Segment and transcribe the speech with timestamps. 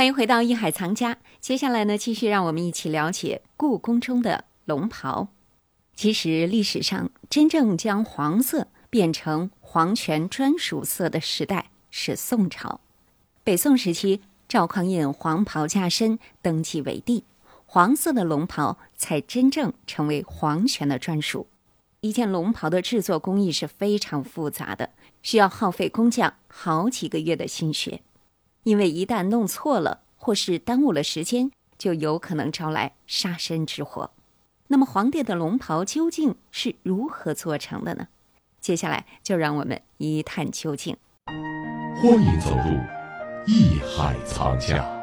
[0.00, 1.18] 欢迎回到艺海藏家。
[1.42, 5.28] 接下来呢，继续让我们一起了解故宫中的龙袍。
[5.94, 12.80] 其实历史上真正将黄色变成皇权专属色的时代是宋朝。
[13.44, 17.24] 北宋时期，赵匡胤黄袍加身登基为帝，
[17.66, 21.46] 黄色的龙袍才真正成为皇权的专属。
[22.00, 24.88] 一件龙袍的制作工艺是非常复杂的，
[25.20, 28.00] 需要耗费工匠好几个月的心血。
[28.62, 34.10] 因为一旦弄错了，或是耽误了时间，就有可能招来杀身之祸。
[34.68, 38.08] 那么，皇帝的龙袍究竟是如何做成的呢？
[38.60, 40.96] 接下来就让我们一探究竟。
[41.96, 42.78] 欢迎走入
[43.46, 44.99] 艺海藏家。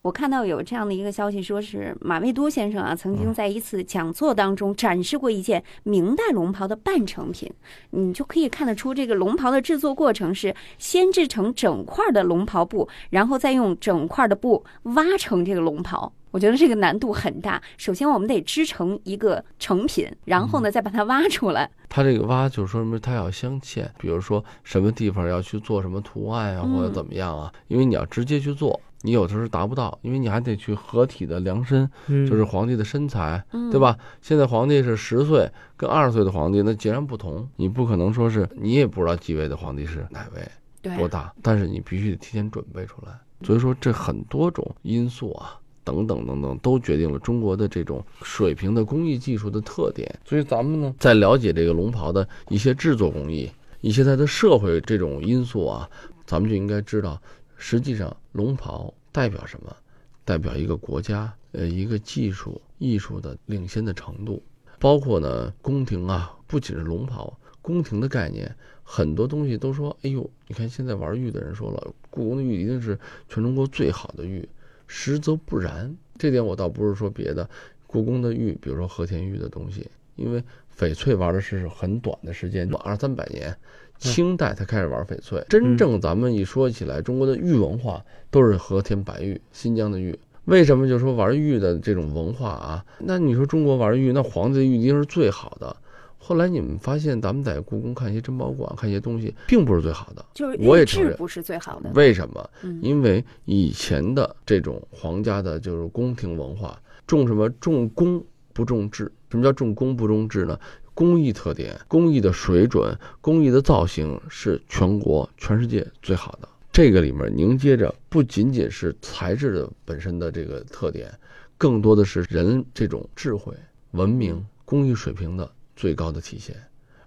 [0.00, 7.52] 我看到有这样的一个消息，说是马未都先生啊，曾经在一次讲座当中展示过一件明代龙袍的半成品。
[7.90, 16.12] 你就可以看得出，这个龙袍的制作过程是先制成整块的龙袍布，然后再用整块的布挖成这个龙袍。
[16.30, 17.60] 我觉得这个难度很大。
[17.76, 21.68] 首先，我们得织成一个成品，然后呢，再把它挖出来。
[21.88, 22.98] 它这个挖就是说什么？
[23.00, 27.52] 它要镶嵌，比如说什么地方要去做什么图案啊，或者怎么样啊？
[27.66, 28.78] 因为你要直接去做。
[29.02, 33.96] 你有的时候达不到，因为你还得去合体的量身，就是皇帝的身材，对吧？
[34.20, 37.48] 现在皇帝是十岁，跟二十岁的皇帝那截然不同。
[37.56, 43.12] 你不可能说是你也不知道继位的皇帝是哪位，多大，但是你必须得提前准备出来。
[43.44, 50.12] 所以说，这很多种因素啊，等等等等，都决定了中国的这种水平的工艺技术的特点。
[50.24, 53.48] 所以咱们呢，在了解这个龙袍的一些制作工艺，
[53.80, 55.88] 一些它的社会这种因素啊，
[56.26, 57.22] 咱们就应该知道。
[57.58, 59.76] 实际上，龙袍代表什么？
[60.24, 64.42] 代表一个国家，呃，一个技术艺术的领先的程度。
[64.78, 72.96] 包括呢，宫廷啊，不仅是龙袍，宫廷的概念，很多东西都说，哎呦，你看现在玩玉的人说了，故宫的玉一定是
[73.28, 74.48] 全中国最好的玉，
[74.86, 75.96] 实则不然。
[76.16, 77.48] 这点我倒不是说别的，
[77.86, 80.44] 故宫的玉，比如说和田玉的东西，因为
[80.78, 83.56] 翡翠玩的是很短的时间，二三百年。
[83.98, 90.18] 清代才开始玩翡翠，真正咱们一说起来，中国的玉文化都是和田白玉、新疆的玉。
[90.44, 92.84] 为什么就说玩玉的这种文化啊？
[92.98, 95.76] 那你说中国玩玉，那皇帝的玉一定是最好的。
[96.16, 100.24] 后来你们发现，咱们在故宫看一些珍宝馆，看一些东西，并不是最好的。
[100.34, 101.90] 就是我也承认不是最好的。
[101.94, 102.50] 为什么？
[102.80, 107.48] 因为以前的这种皇家的，就是宫廷文化，重什么？
[107.60, 108.22] 重工
[108.52, 109.10] 不重质。
[109.30, 110.58] 什么叫重工不重质呢？
[110.98, 116.48] 工艺特点、工艺的水准、工艺的造型是全国、全世界最好的。
[116.72, 121.08] 这个里面凝结着不仅仅是材质的本身的这个特点，
[121.56, 123.54] 更多的是人这种智慧、
[123.92, 126.56] 文明、工艺水平的最高的体现。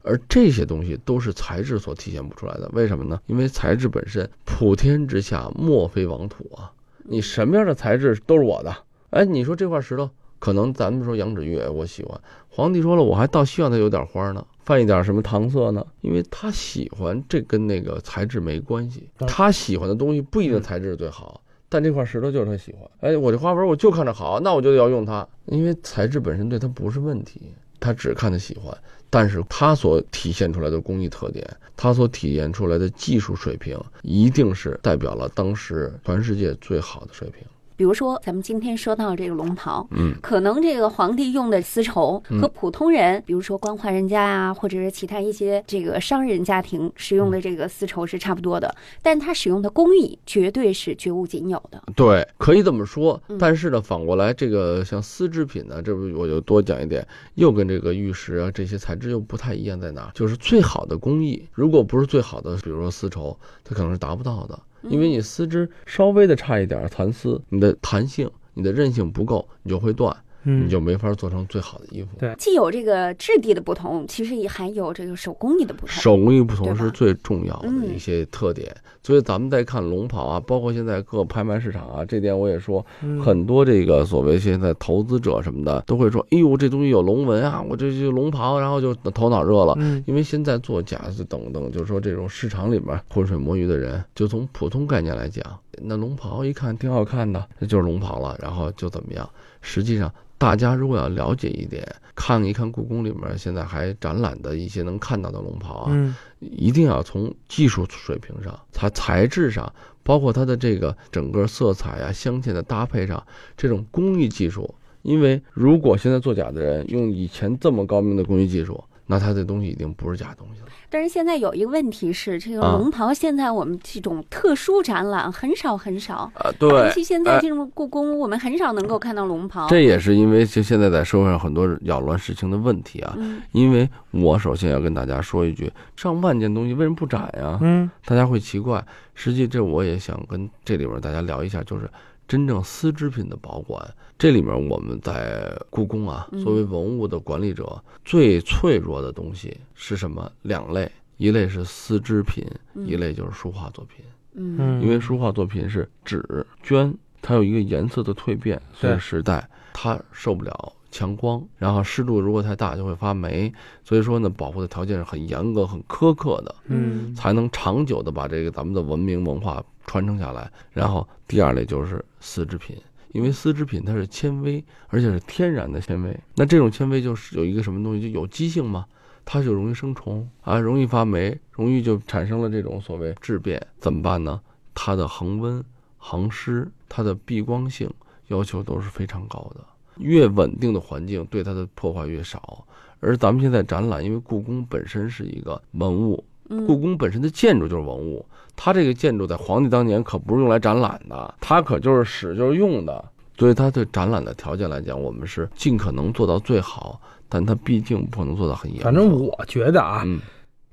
[0.04, 2.70] 而这些东西都是材质所体现不出来的。
[2.72, 3.20] 为什么呢？
[3.26, 6.72] 因为材质本身，普天之下莫非王土啊！
[7.04, 8.74] 你什么样的材质都是我的。
[9.10, 10.10] 哎，你说这块石头。
[10.40, 12.20] 可能咱们说羊脂玉，我喜欢。
[12.54, 15.86] 皇帝说了，我还倒希望它有点花呢，泛一点什么糖色呢？
[16.02, 19.10] 因为他喜欢，这跟那个材质没关系。
[19.20, 22.82] 他喜欢的东西不一定材质最好，但这块石头就是他喜欢。
[23.00, 25.26] 哎，我这花纹我就看着好，那我就要用它。
[25.46, 28.78] 因为材质本身对他不是问题，他只看他喜欢。
[29.10, 31.46] 但是他所体现出来的工艺特点，
[31.78, 37.46] 他所体现出来的技术水平，一定是代表了当时全世界最好的水平。
[37.82, 48.72] 比如说，咱们今天说到这个龙袍，嗯，可能这个皇帝用的丝绸和普通人，比如说官宦人家啊，或者是其他一些这个商人家庭使用的这个丝绸是差不多的，
[49.02, 51.82] 但他使用的工艺绝对是绝无仅有的。
[51.96, 53.20] 对，可以这么说。
[53.40, 57.04] 但是呢，反过来，这个像丝织品呢，这不我就多讲一点，
[57.34, 60.12] 又跟这个玉石啊这些材质又不太一样，在哪？
[60.14, 64.60] 就是最好的工艺，如果不是最好的，比如说丝绸，它可能是达不到的。
[64.84, 70.16] 因为你四肢稍微的差一点，蚕丝，你的弹性、你的韧性不够，你就会断。
[70.44, 72.10] 你就没法做成最好的衣服。
[72.20, 75.90] 对，既有这个质地的不同，其实也还有这个手工艺的不同。
[75.90, 78.76] 手工艺不同是最重要的一些特点。
[79.04, 82.86] 所以咱们再看龙袍啊，包括现在各拍卖市场啊，这点我也说，
[83.24, 95.44] 很多这个所谓现在投资者什么的都会说：“哎呦，这东西有龙纹啊，我这就龙袍，然后就头脑热了。”嗯因为现在做假子等等，就是说这种市场里面浑水摸鱼的人，就从普通概念来讲，
[95.82, 99.28] 那龙袍一看挺好看的，那就是龙袍了，然后就怎么样？
[99.62, 100.14] 实际上。
[100.38, 109.72] 大家如果要了解一点，看一看故宫里面现在还展览的一些能看到的龙袍啊，一定要从技术水平上、它材质上，
[110.02, 113.24] 包括它的这个整个色彩啊、镶嵌的搭配上，
[113.56, 114.74] 这种工艺技术。
[115.04, 120.68] 因为如果现在做假的人用以前这么高明的工艺技术，那它这东西已经不是假东西了。
[120.90, 129.68] 但是现在有一个问题是，这个啊龙袍现在我们这种特殊展览很少很少，啊，对尤其现在哎这种故宫，我们很少能够看到龙袍。
[129.68, 133.14] 这也是因为就现在在社会上很多扰乱事情的问题啊。
[133.18, 137.58] 嗯因为我首先要跟大家说一句，上万件东西为什么不展呀？
[137.62, 138.84] 嗯大家会奇怪。
[139.14, 141.88] 实际这我也想跟这里边大家聊一下，就是
[142.32, 143.86] 真正丝织品的保管。
[144.18, 150.32] 这里面我们在故宫啊，嗯作为文物的管理者，最脆弱的东西是什么？
[150.44, 154.06] 两类，一类是丝织品，嗯一类就是书画作品。
[154.36, 156.24] 嗯嗯，因为书画作品是纸
[156.64, 163.52] 绢，它有一个颜色的蜕变，随着时代它受不了强光，然后湿度如果太大就会发霉，
[163.84, 170.52] 所以说呢，保护的条件是很严格、很苛刻的，嗯才能长久的把这个咱们的文明文化传承下来。
[170.72, 172.78] 然后第二类就是丝织品。
[173.14, 176.18] 因为丝织品它是纤维，而且是天然的纤维。
[176.36, 178.86] 那这种纤维就是有一个什么东西，就有机性嘛，
[179.26, 183.62] 它就容易生虫啊，容易发霉，容易就产生了这种所谓质变。
[183.80, 184.40] 怎么办呢？
[184.74, 185.62] 它的恒温、
[185.98, 187.94] 恒湿、它的避光性
[188.28, 189.66] 要求都是非常高的。
[190.02, 192.66] 越稳定的环境，对它的破坏越少。
[193.00, 198.26] 而咱们现在展览，因为故宫本身是一个文物，嗯故宫本身的建筑就是文物，
[198.56, 203.04] 它这个建筑在皇帝当年可不是用来展览的，它可就是使就是用的。
[203.38, 208.84] 所以它对展览的条件来讲，我们是尽可能做到最好，但它毕竟不可能做到很严。
[208.84, 210.20] 反正我觉得啊，嗯，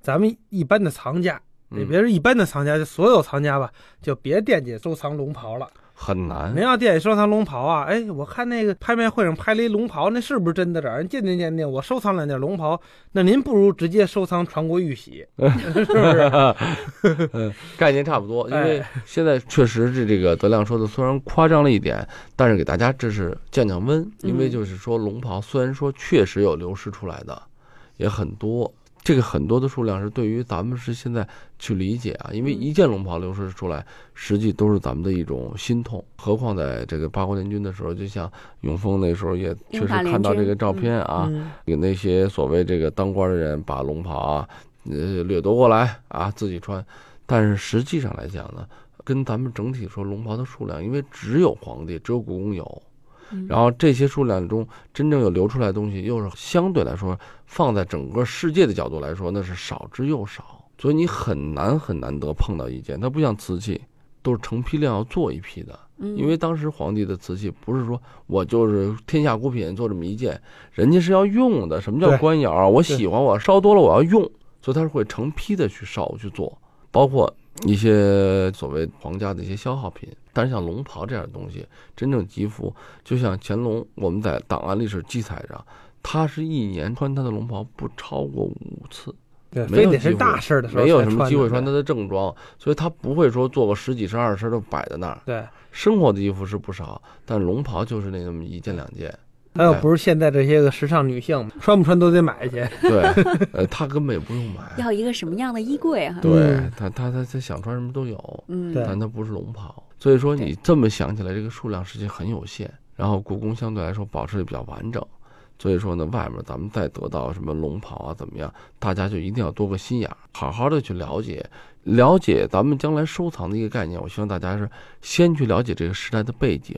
[0.03, 1.41] 咱们一般的藏家，
[1.71, 3.73] 也嗯别是一般的藏家，就所有藏家吧，
[4.03, 5.67] 就别惦记收藏龙袍了。
[6.01, 6.63] 很难您。
[6.63, 10.81] 要惦记收藏龙袍啊，哎，我看那个拍卖会上拍了一龙袍，那是不是真的？
[10.81, 11.69] 让人鉴定鉴定。
[11.69, 12.81] 我收藏两件龙袍，
[13.13, 16.31] 那您不如直接收藏传国玉玺， 是不是？
[17.33, 22.07] 嗯， 概念差不多，因为哎现在确实是这个德亮说的，虽然夸张了一点，
[22.37, 27.43] 但是给大家这是降降温，因为嗯就是说龙袍虽然说确实有流失出来的，
[27.97, 28.73] 也很多。
[29.09, 31.27] 这个很多的数量是对于咱们是现在
[31.59, 33.83] 去理解啊，因为嗯一件龙袍流失出来，
[34.13, 36.05] 实际都是咱们的一种心痛。
[36.19, 44.49] 何况在这个八国联军的时候，就像永丰那时候也确实看到这个照片啊，嗯有那些所谓这个当官的人把龙袍啊，
[44.91, 46.85] 呃，掠夺过来啊，自己穿。
[47.25, 48.69] 但是实际上来讲呢，
[49.05, 52.83] 跟咱们整体说龙袍的数量，因为只有皇帝，只有故宫有，嗯
[53.49, 63.81] 然后这些数量中真正有流出来的东西，又是相对来说放在整个世界的角度来说，那是少之又少，所以你很难很难得碰到一件，它不像瓷器，
[64.23, 65.79] 都是成批量要做一批的。
[66.01, 70.41] 嗯因为当时皇帝的瓷器不是说我就是天下孤品做这么一件，
[70.73, 71.81] 人家是要用的。
[71.81, 72.69] 什么叫官窑啊？
[72.69, 74.23] 我喜欢，我烧多了我要用，
[74.63, 76.57] 所以他是会成批的去烧去做，
[76.93, 77.35] 包括
[77.65, 80.09] 一些所谓皇家的一些消耗品。
[80.33, 81.67] 但是像龙袍这样的东西，
[81.97, 85.67] 真正吉服，就像乾隆，我们在档案历史记载上，
[86.03, 89.15] 他是一年穿他的龙袍不超过五次。
[89.51, 95.21] 对，没有非得是大事的时候没有什么机会穿他的正装，所以他不会说做个十几身、二十身都摆在那儿。
[95.25, 99.13] 对，生活的衣服是不少，但龙袍就是那么一件两件。
[99.59, 102.65] 他要不是现在这些个时尚女性，穿不穿都得买去。
[102.81, 103.03] 对，
[103.53, 104.63] 呃，他根本也不用买。
[104.79, 106.21] 要一个什么样的衣柜哈？
[106.23, 109.83] 对嗯他，他他他想穿什么都有，嗯，对但她不是龙袍。
[109.99, 112.73] 所以说你这么想起来，这个数量实际很有限。
[112.95, 115.05] 然后故宫相对来说保持的比较完整，
[115.59, 121.45] 所以说呢，外面咱们再得到什么龙袍啊怎么样，大家就一定要多个心眼，好好的去了解，
[121.83, 124.01] 了解咱们将来收藏的一个概念。
[124.01, 124.71] 我希望大家是
[125.01, 126.77] 先去了解这个时代的背景、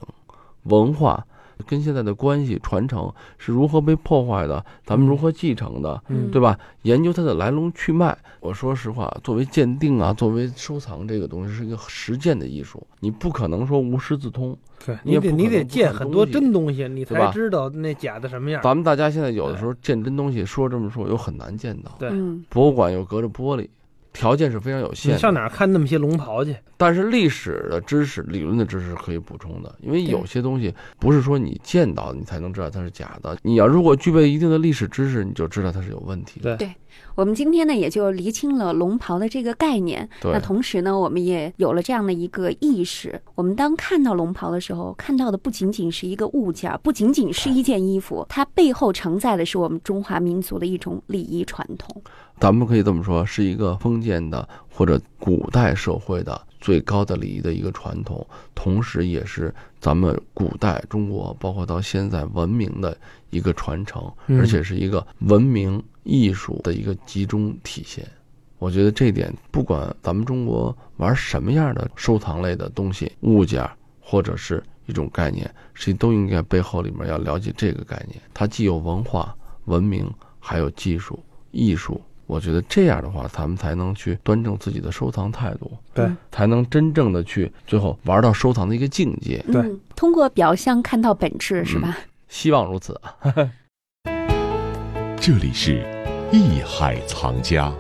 [0.65, 1.27] 文化。
[1.67, 6.59] 跟现在的关系传承是如何被破坏的，咱们如何继承的，嗯对吧？
[6.83, 8.17] 研究它的来龙去脉。
[8.41, 14.57] 我说实话，作为鉴定啊，作为收藏这个东西是一个实践的艺术，你不可能说无师自通。
[14.87, 18.63] 对你你得你得见很多真东西，你才知道那假的什么样。
[18.63, 21.95] 咱们大家现在有的时候见真东西，说这么说又很难见到。
[21.99, 23.69] 对嗯博物馆又隔着玻璃，
[24.13, 25.17] 条件是非常有限的。
[25.17, 26.57] 你上哪儿看那么些龙袍去？
[26.77, 33.37] 但是历史的知识、理论的知识可以补充的，因为有些东西不是说你见到你才能知道它是假的。
[33.43, 36.57] 你要如果具备一定的历史知识，你就知道它是有问题的。
[36.57, 36.71] 对
[37.15, 40.09] 我们今天呢，也就厘清了龙袍的这个概念。
[40.23, 52.03] 那同时呢，我们也有了这样的一个意识：我们当看到龙袍的时候，看到的不仅仅是一个物件，不仅仅是一件衣服，它背后承载的是我们中华民族的一种礼仪传统。
[52.39, 62.97] 咱们可以这么说，是一个封建的或者古代社会的最高的礼仪的一个传统，同时也是咱们古代中国包括到现在文明的
[63.31, 68.07] 一个传承，嗯而且是一个文明艺术的一个集中体现。
[68.59, 73.67] 我觉得这一点，不管咱们中国玩什么样的收藏类的东西、物件，
[73.99, 78.21] 或者是一种概念，实际都应该背后里面要了解这个概念。
[78.35, 81.19] 它既有文化、文明，还有技术，
[81.53, 81.99] 艺术。
[82.31, 89.45] 我觉得这样的话，咱们才能去端正自己的收藏态度，对，才能真正的去最后玩到收藏的一个境界。
[89.51, 91.99] 对嗯，通过表象看到本质，是吧？
[92.29, 93.17] 希望如此啊。
[95.19, 95.85] 这里是
[96.31, 97.73] 艺海藏家。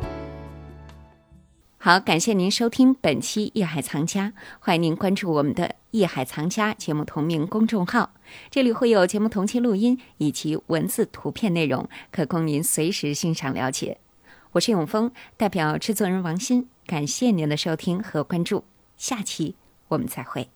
[1.78, 4.28] 好，感谢您收听本期《艺海藏家》，
[4.58, 8.10] 欢迎您关注我们的《艺海藏家》节目同名公众号，
[8.50, 13.96] 这里会有节目同期录音以及文字、图片内容，可供您随时欣赏了解。
[14.52, 18.64] 我是永峰，代表制作人王鑫，感谢您的收听和关注，
[18.96, 19.54] 下期
[19.86, 20.48] 我们再会。